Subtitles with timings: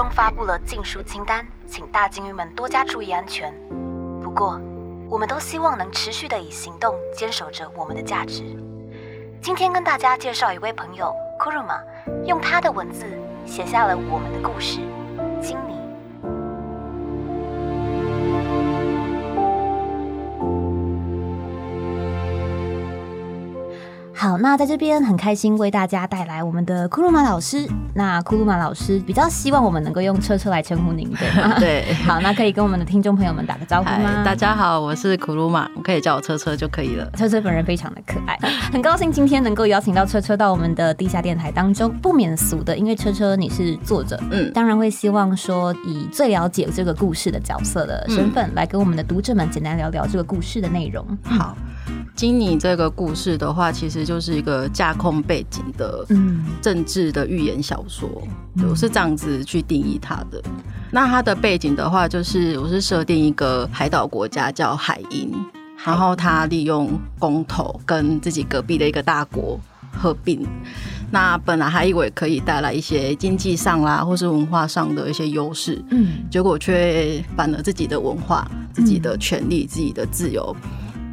[0.00, 3.52] 中发布了禁书清单，请大鲸鱼们多加注意安全。
[4.22, 4.58] 不过，
[5.10, 8.42] 我们都希望能持续的以行动坚守着我们的价值。
[9.42, 11.82] 今天跟大家介绍一位朋友 Kuruma，
[12.24, 13.04] 用他的文字
[13.44, 14.80] 写下了我们的故事——
[15.38, 15.78] 金妮。
[24.20, 27.66] 好，那在这边很开心为大家带来我们的库鲁玛老师。
[27.94, 31.56] 那库鲁玛老师比较希望我们能够用车车来称呼您，对吗？
[31.58, 31.94] 对。
[32.06, 34.22] 好，那可以跟我们的听众朋友们打个招呼吗？
[34.22, 37.10] 大家好，我是库鲁玛，可以叫我车车就可以了。
[37.16, 38.36] 车车本人非常的可爱，
[38.70, 41.90] 很高兴今天能够邀请到车车到我们的地下电台当中。
[42.02, 51.06] 不免俗的，因为车车你是作者，嗯，当然会希望说以最了解这个故事的角色的身份来跟我们的读者们简单聊聊这个故事的内容。
[51.22, 51.56] 好。
[52.14, 56.06] 经你这个故事的话，其实就是一个架空背景的
[56.60, 58.08] 政治的寓言小说，
[58.68, 60.42] 我是这样子去定义它的。
[60.90, 65.32] 那它的背景的话，就是我是设定一个海岛国家叫海鹰，
[65.84, 69.58] 然后它利用公投跟自己隔壁的一个大国
[69.92, 70.46] 合并。
[71.10, 80.54] 那本来还以为可以带来一些经济上啦，或是文化上的一些优势，嗯，结果却反了自己的文化、自己的权利、自己的自由。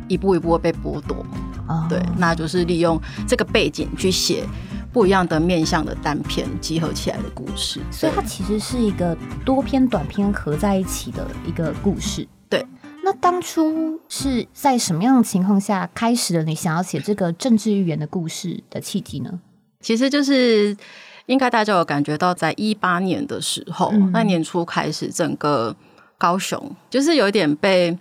[0.08, 1.26] 一步一步被剥夺，
[1.90, 4.44] 对，那就是利用这个背景去写
[4.92, 12.28] 不一样的面向的单片集合起来的故事，所以它其实是一个多篇短篇合在一起的一个故事。
[12.50, 12.66] 对，
[13.04, 19.40] 那当初是在什么样的情况下开始了你想要写这个政治寓言的故事的契机呢？
[19.82, 20.76] 其实就是
[21.26, 25.76] 应该大家有感觉到，在一八年的时候，那年初开始，整个
[26.18, 27.98] 高雄就是有一点被。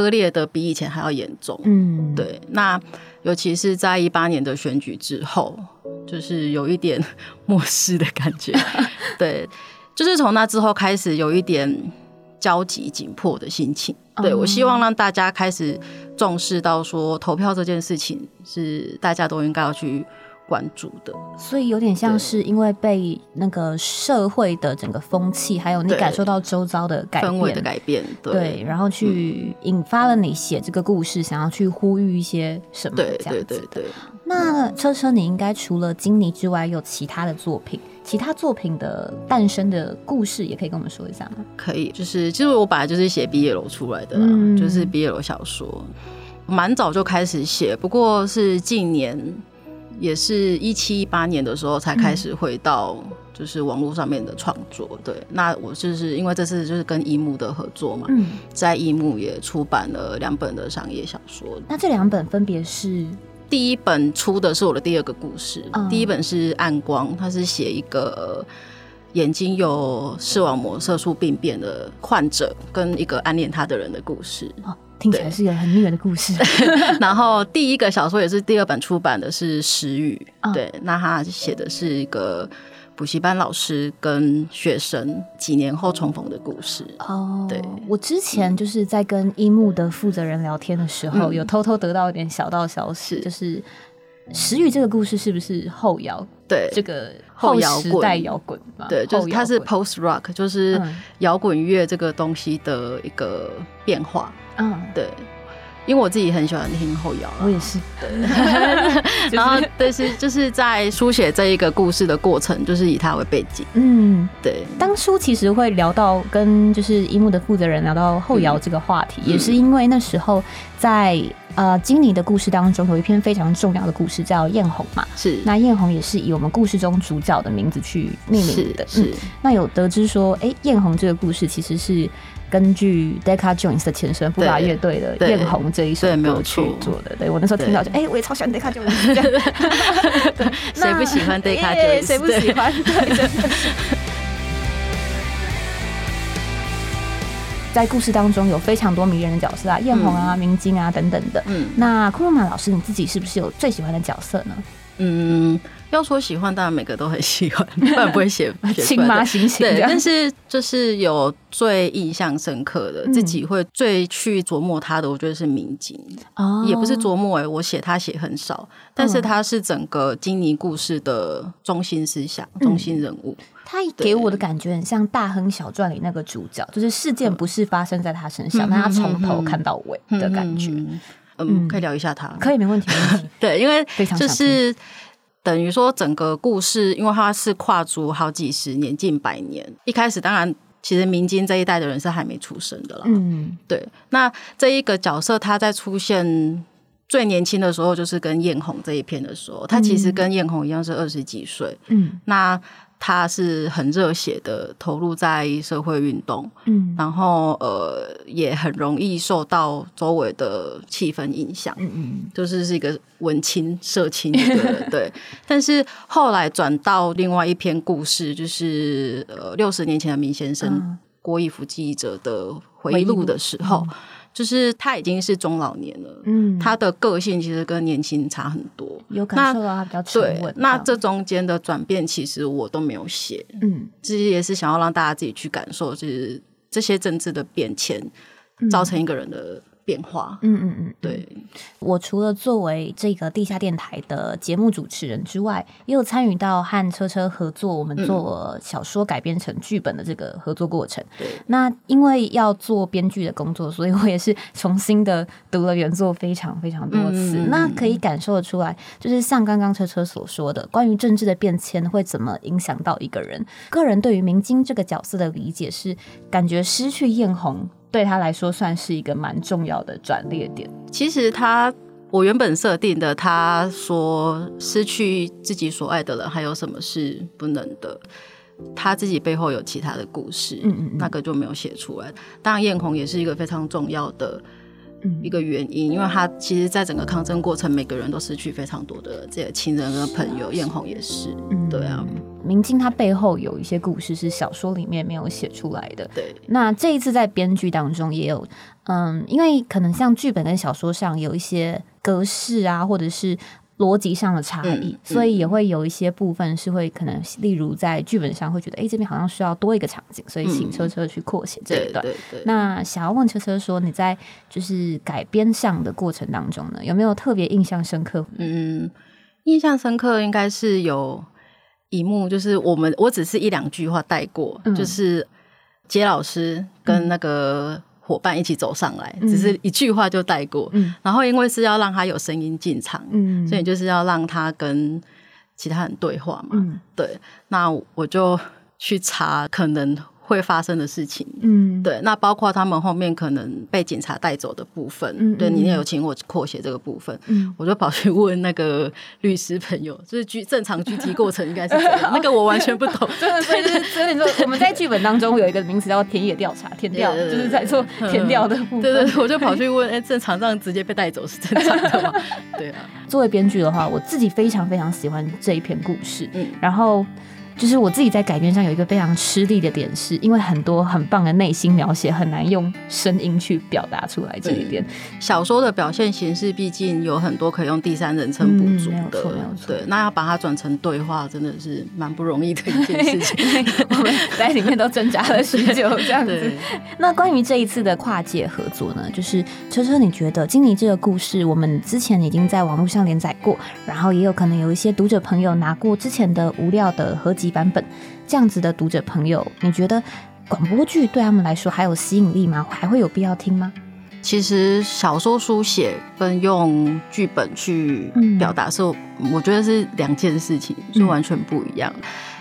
[0.00, 2.40] 割裂的比以前还要严重，嗯，对。
[2.50, 2.80] 那
[3.22, 5.58] 尤其是在一八年的选举之后，
[6.06, 7.04] 就是有一点
[7.46, 8.52] 漠视的感觉，
[9.18, 9.48] 对。
[9.96, 11.92] 就是从那之后开始有一点
[12.38, 13.92] 焦急紧迫的心情。
[14.22, 15.78] 对我希望让大家开始
[16.16, 20.04] 重视到说投票这件事情是大家都应该要去。
[20.48, 32.96] 关注的，所以有点像是因为被那个社会的整个风气，还有你感受到周遭的改氛围的改变，对，然后去引发了你写这个故事，想要去呼吁一些什么？
[32.96, 33.84] 对对对对。
[34.24, 37.78] 那车车，你应该除了金妮之外，有其他的作品？
[38.02, 41.44] 其他作品的诞生的故事，也可以跟我们说一下吗？
[41.56, 44.16] 可以，就是其实我本来就是写毕业楼出来的，
[44.56, 45.84] 就是毕业楼小说，
[46.46, 49.18] 蛮早就开始写，不过是近年。
[49.98, 52.96] 也是一七一八年的时候才开始回到
[53.32, 58.06] 就是网络上面的创作，对，那我就是因为这次就是跟一木的合作嘛，
[58.52, 61.60] 在一木也出版了两本的商业小说。
[61.68, 63.06] 那这两本分别是？
[63.50, 68.44] 第一本出的是我的第二个故事，第一本是暗光，它是写一个
[69.14, 74.50] 眼睛有视网膜色素病变的患者跟一个暗恋他的人的故事。
[74.98, 76.34] 听起来是一个很虐的故事。
[77.00, 80.20] 然后第一个小说也是第二本出版的是《时雨》，
[80.52, 82.48] 对，那他写的是一个
[82.96, 86.84] 补习班老师跟学生几年后重逢的故事。
[86.98, 93.56] 哦，对，我之前就是在跟一木的负责人聊天的时候，有偷偷得到一点小道消息，就是
[94.32, 96.26] 《时雨》这个故事是不是后摇？
[96.48, 100.80] 对，这个后时代摇滚嘛，对，就是它是 post rock，就是
[101.18, 103.50] 摇滚乐这个东西的一个
[103.84, 104.32] 变化。
[104.56, 105.08] 嗯，对，
[105.88, 107.78] 因为我自己很喜欢听后摇，我也是。
[109.32, 113.64] 然后，但是就是在书写这一个故事的过程，就是以它为背景。
[113.72, 114.64] 嗯，对。
[114.78, 120.44] 当初其实会聊到跟就是一木的负责人聊到后摇这个话题，也是因为那时候
[120.78, 121.18] 在
[121.54, 125.38] 呃经理的故事当中有一篇非常重要的故事叫艳红嘛，是。
[125.42, 129.10] 那艳红也是以我们故事中主角的名字去命名的，是。
[129.40, 132.06] 那有得知说，哎，艳红这个故事其实是。
[132.50, 138.90] 根据 Decca Jones 的前身布拉乐队的《艳红》这一首歌曲做的，对我那时候听到就哎，我也超喜欢 Decca Jones，
[140.74, 142.06] 谁不喜欢 Decca Jones？
[142.06, 142.72] 谁不喜欢？
[142.82, 143.28] 对，
[147.74, 151.42] 在故事当中有非常多迷人的角色啊，艳红啊、明晶啊等等的。
[151.46, 154.56] 嗯，那库洛玛老师你自己是不是有最喜欢的角色呢？
[154.98, 155.58] 嗯。
[155.90, 159.66] 要说喜欢，当然每个都很喜欢，不然不会写 亲妈心情。
[159.66, 165.98] 对，但是就是有最印象深刻的，自己会最去琢磨他的，我觉得是民警。
[166.36, 173.34] 哦，也不是琢磨哎，我写他写很少，但是他是整个金妮故事的中心思想、中心人物。
[173.64, 180.70] 他给我的感觉很像《大亨小传》里那个主角，就是事件不是发生在他身上，但他从头看到尾的感觉。
[180.70, 181.00] 嗯，
[181.68, 183.28] 可以聊一下他，可以没问题，没问题。
[183.40, 183.86] 对，因为
[184.18, 184.74] 就是。
[185.40, 189.66] 等于说整个故事，因为他是跨足好几十年、近百年。
[189.84, 193.04] 一开始当然，其实明金这一代的人是还没出生的啦。
[193.06, 193.82] 嗯，对。
[194.10, 196.62] 那这一个角色他在出现
[197.08, 201.78] 最年轻的时候，就是跟艳红这一片的时候，他其实跟艳红一样是二十几岁。
[201.86, 202.60] 嗯，那。
[202.98, 215.12] 他是很热血的投入在社会运动，嗯，然后呃也很容易受到周围的气氛影响，嗯嗯，就是是一个文青社青的 对，
[215.46, 223.86] 但是后来转到另外一篇故事，就是呃六十年前的明先生郭义福记者的回忆录的时候。
[224.38, 230.54] 就是他已经是中老年了，嗯，他的个性其实跟年轻差很多，有感受到他比较沉稳。
[230.56, 236.40] 那这中间的转变，其实我都没有写，嗯，其实也是想要让大家自己去感受，就是
[236.70, 238.00] 这些政治的变迁
[238.70, 239.60] 造成一个人的。
[239.88, 241.26] 变化，嗯嗯嗯，对
[241.78, 251.02] 我除了作为这个地下电台的节目主持人之外，也有参与到和车车合作，我们做小说改编成剧本的这个合作过程。
[251.46, 257.46] 那因为要做编剧的工作，所以我也是重新的读了原作非常非常多次。
[257.48, 263.42] 那可以感受得出来，就是像刚刚车车所说的，关于政治的变迁会怎么影响到一个人。
[263.70, 265.96] 个人对于明晶这个角色的理解是，
[266.30, 267.66] 感觉失去艳红。
[267.90, 270.68] 对他来说算是一个蛮重要的转捩点。
[270.90, 271.72] 其实他，
[272.10, 278.00] 我原本设定的，他说失去自己所爱的人，还有什么是不能的？
[278.74, 282.12] 他自己背后有其他的故事，嗯嗯，那个就没有写出来。
[282.42, 284.42] 当然，艳红也是一个非常重要的。
[285.22, 291.34] 一个原因，因为他其实，在整个抗争过程，每个人都失去非常多的这些亲人和朋友，艳红也是，
[291.70, 292.04] 对啊。
[292.44, 296.34] 明镜他背后有一些故事是小说里面没有写出来的，对。
[296.46, 298.46] 那这一次在编剧当中也有，
[298.84, 303.36] 嗯，因为可能像剧本跟小说上有一些格式啊，或者是。
[303.78, 312.04] 逻辑上的差异，所以也会有一些部分是会可能，例如在剧本上会觉得，哎，这边好像需要多一个场景，所以请车车去扩写这一段。
[312.44, 314.18] 那想要问车车说，你在
[314.50, 318.26] 就是改编上的过程当中呢，有没有特别印象深刻？
[318.36, 318.90] 嗯，
[319.44, 321.24] 印象深刻应该是有
[321.90, 325.26] 一幕，就是我们我只是一两句话带过，就是
[325.86, 327.80] 杰老师跟那个。
[328.08, 330.72] 伙伴一起走上来，只是一句话就带过。
[331.02, 333.04] 然后因为是要让他有声音进场，
[333.46, 335.00] 所以就是要让他跟
[335.54, 336.80] 其他人对话嘛。
[336.96, 337.16] 对，
[337.48, 338.40] 那我就
[338.78, 339.96] 去查可能。
[340.28, 348.92] 会发生的事情，嗯，对，那包括他们后面可能被警察带走的部分，嗯，对你也有请我扩写这个部分，嗯，我就跑去问那个
[349.22, 358.80] 律师朋友，就是具正常具体过程应该是怎样， 那个我完全不懂， 对对对，所以你说我们在剧本当中有一个名词叫田野调查，填调就是在做填调的部。
[358.80, 362.12] 分，对对，我就跑去问，哎，正常这样直接被带走是正常的吗？
[362.58, 362.76] 对啊，
[363.08, 367.06] 作为编剧的话，我自己非常非常喜欢这一篇故事，嗯，然后。
[367.58, 374.38] 就是我自己在改编上有一个非常吃力的点，是因为很多很棒的内心描写很难用声音去表达出来。
[374.40, 374.84] 这一点，
[375.18, 379.22] 小说的表现形式毕竟有很多可以用第三人称补足的，
[379.66, 383.66] 对，那要把它转成对话，真的是蛮不容易的一件事情。
[383.90, 386.52] 我们在里面都挣扎了许久，这样子。
[386.98, 389.02] 那关于这一次的跨界合作呢？
[389.12, 397.47] 就是车车，你觉得金妮这个故事，我们之前已经在网络上连载过，然后也有可能有一些读者朋友拿过之前的无料的合集。
[397.50, 397.84] 版本
[398.26, 400.02] 这样子的读者朋友，你觉得
[400.48, 402.66] 广播剧对他们来说还有吸引力吗？
[402.70, 403.72] 还会有必要听吗？
[404.20, 408.82] 其实小说书写跟用剧本去表达是，
[409.32, 411.92] 我觉得是两件事情，是完全不一样。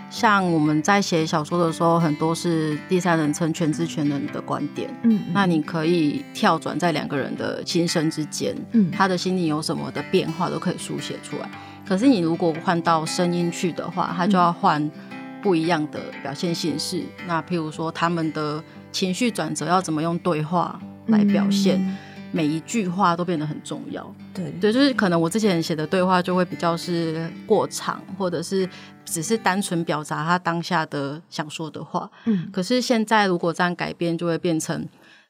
[0.10, 11.50] 像我们在写小说的时候，很多是第三人称全知全能的观点，嗯，那你可以跳转在两个人的心声之间，嗯，他的心里有什么的变化都可以书写出来。
[11.88, 14.91] 可是你如果换到声音去的话，它就要换
[15.41, 17.01] 不一样的表现形式。
[17.25, 21.98] 那譬如说，他们的情绪转折要怎么用对话来表现？
[22.34, 24.13] 每一句话都变得很重要。
[24.34, 28.67] 对对，就是可能我之前写的对话就会比较是过长，或者是
[29.06, 32.12] 只是单纯表达他当下的想说的话。
[32.25, 32.50] 嗯。
[32.51, 34.86] 可是现在如果这样改变，就会变成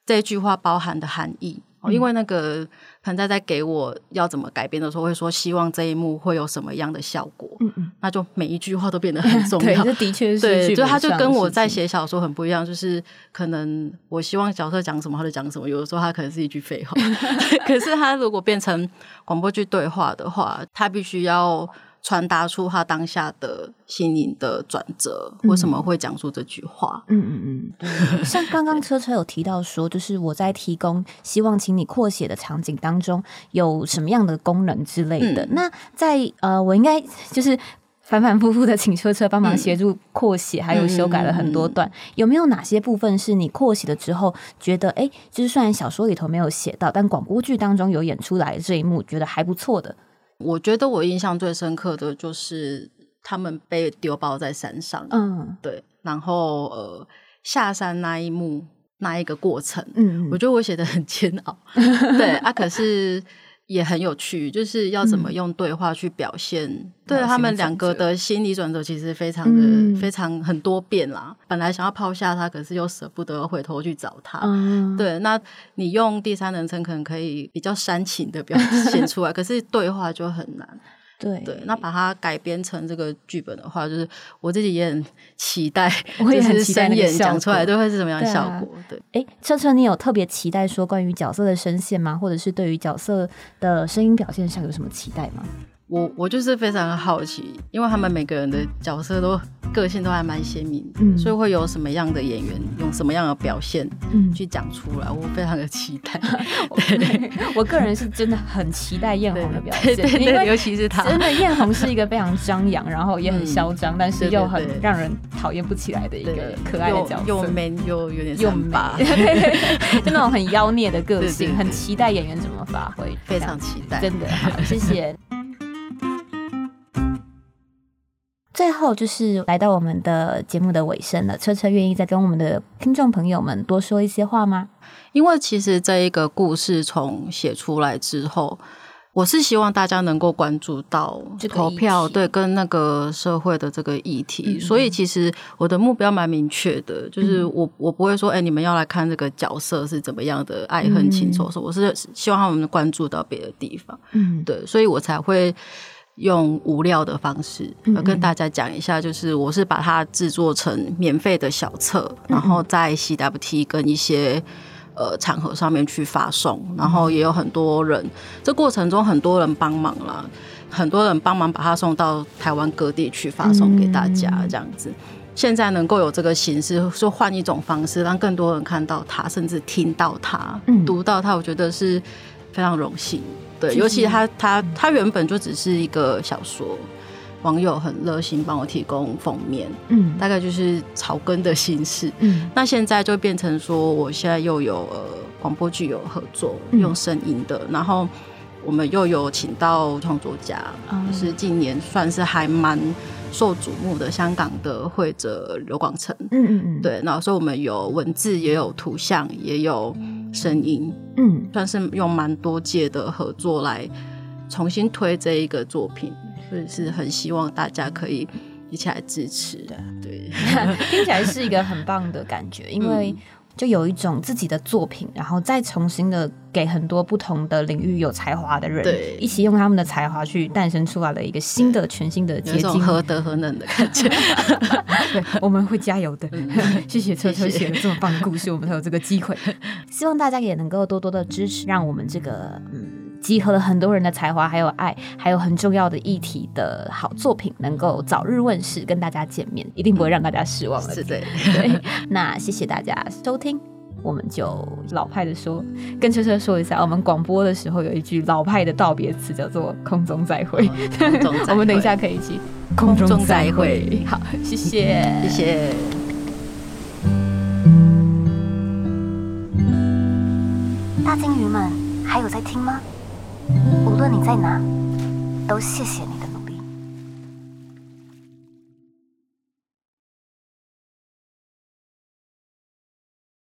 [0.08, 1.62] 这句话包含的含义。
[1.90, 2.68] 因为那个
[3.04, 9.84] 彭在在给我要怎么改编的时候，会说希望这一幕会有什么样的效果，嗯嗯，那就每一句话都变得很重 要。
[9.84, 16.94] 这的确是，对，就他就跟我在写小说很不一样，就是可能我希望角色讲什么他就讲什么，有的时候他可能是一句废话，
[17.66, 18.90] 可是他如果变成
[19.24, 21.68] 广播剧对话的话，他必须要
[22.02, 27.04] 传达出他当下的心灵的转折，为什么会讲出这句话？
[27.08, 35.46] 嗯嗯嗯， 像刚刚车车有提到说，就是我在提供希望请你扩写的场景当中有什么样的功能之类的。
[35.52, 37.02] 那在呃，我应该
[37.32, 37.58] 就是
[38.02, 41.92] 反反复复的请车车帮忙协助扩写，还有修改了很多段。
[42.16, 49.94] 有没有哪些部分是你扩写了之后觉得，哎，就是虽然小说里头没有写到，但广播剧当中有演出来这一幕，觉得还不错的？
[50.40, 52.90] 我觉得我印象最深刻的就是
[53.24, 57.08] 他们被丢包在山上，嗯，对，然后呃
[57.44, 58.66] 下山那一幕
[59.00, 61.58] 那一个过程，嗯，我觉得我写的很煎熬，
[62.18, 63.24] 对啊，可是。
[63.68, 71.36] 也很有趣，就是要怎么用对话去表现，对他们两个的心理转折，其实非常的非常很多变啦。
[71.48, 74.40] 本来想要抛下他，可是又舍不得回头去找他。
[74.98, 75.40] 对，那
[75.76, 78.58] 你用第三人称可能可以比较煽情的表
[78.90, 80.80] 现出来，可是对话就很难。
[81.20, 84.08] 对对，那把它改编成这个剧本的话，就是
[84.40, 85.06] 我自己也很
[85.36, 88.70] 期待， 我也很期待讲出来都会是什么样的效果。
[88.88, 92.16] 对，哎，车车，你有特别期待说关于角色的声线吗？
[92.16, 93.28] 或者是对于角色
[93.60, 95.44] 的声音表现上有什么期待吗？
[95.88, 99.40] 我我就是非常好奇，因为他们每个人的角色都
[99.78, 106.20] 个性都还蛮鲜明，嗯，所以会有什么样的演员用什么样的表现，嗯，去讲出来，我非常的期待。
[106.98, 118.98] 对，我个人是真的很期待艳红的表现，因为尤其是他，真的艳红是一个非常张扬，然后也很嚣张，但是又很让人讨厌不起来的一个可爱的角色，又 man 又有点又吧，
[120.04, 125.16] 就那种很妖孽的个性， 很期待演员怎么发挥，非常期待，真的好，谢谢。
[128.58, 134.70] 最后就是来到我们的节目的尾声了，车车愿意再跟我们的听众朋友们多说一些话吗？
[135.12, 138.58] 因为其实这一个故事从写出来之后，
[139.14, 144.60] 我是希望大家能够关注到投票，对，跟那个社会的这个议题。
[144.60, 154.00] 所以其实我的目标蛮明确的，就是我我不会说，哎，你们要来看这个角色是怎么样的爱恨情仇，我是希望他们关注到别的地方。
[154.14, 155.54] 嗯，对，所以我才会。
[156.18, 157.72] 用无料的方式，
[158.04, 164.42] 跟大家讲一下，就是我是把它制作成免费的小册，然后在 CWT 跟一些
[164.96, 168.04] 呃场合上面去发送，然后也有很多人，
[168.44, 170.26] 这过程中很多人帮忙啦，
[170.72, 174.92] 很多人帮忙把它送到台湾各地去发送给大家，这样子。
[175.36, 182.02] 现在能够有这个形式，说换一种方式，让更多人看到它，甚至听到它、读到它，我觉得是
[182.52, 183.22] 非常荣幸。
[183.60, 186.78] 对，尤其他他他原本就只是一个小说，
[187.44, 195.04] 网友很热心帮我提供封面，嗯，大概就是草根的形式，嗯，那现在就变成说，我现在又有呃
[195.42, 198.08] 广播剧有合作，用声音的，然后
[198.66, 200.62] 我们又有请到创作家，
[201.10, 202.80] 就是近年算是还蛮
[203.32, 209.96] 受瞩目的香港的会者刘广成，嗯嗯嗯，对，然后所以我们有文字，也有图像，也有。
[210.38, 213.90] 声音，嗯，算是用蛮多届的合作来
[214.48, 216.14] 重新推这一个作品，
[216.50, 218.28] 所以是很希望大家可以
[218.70, 219.58] 一起来支持。
[219.66, 219.76] 的。
[220.02, 220.30] 对，
[220.92, 223.16] 听起来是一个很棒的感觉，因为
[223.58, 234.10] 就有一种自己的作品，然后再重新的给很多不同的领域有才华的人，对，一起用他们的才华去诞生出来了一个新的、全新的结晶，何德何能的感觉。
[235.42, 236.30] 我们会加油的，
[236.88, 239.36] 谢谢车车写的这么棒的故事，我们才有这个机会。
[239.90, 242.88] 希望大家也能够多多的支持，让我们这个嗯
[243.28, 250.94] 集合了很多人的才华，还有爱，还有很重要的议题的好作品，能够早日问世，跟大家见面，一定不会让大家失望的。
[250.96, 251.82] 是的，对。
[252.08, 253.60] 那谢谢大家收听，
[254.02, 255.62] 我们就老派的说，
[256.00, 260.72] 跟车车说一下，我们广播的时候有一句老派的道别词，叫做“空中再会”。
[261.52, 262.40] 我们等一下可以一起。
[262.78, 265.74] 空中再会，好，谢谢，谢谢。
[271.04, 271.70] 大鲸鱼们
[272.06, 272.80] 还有在听吗？
[273.86, 274.60] 无论你在哪，
[275.48, 276.17] 都谢谢你。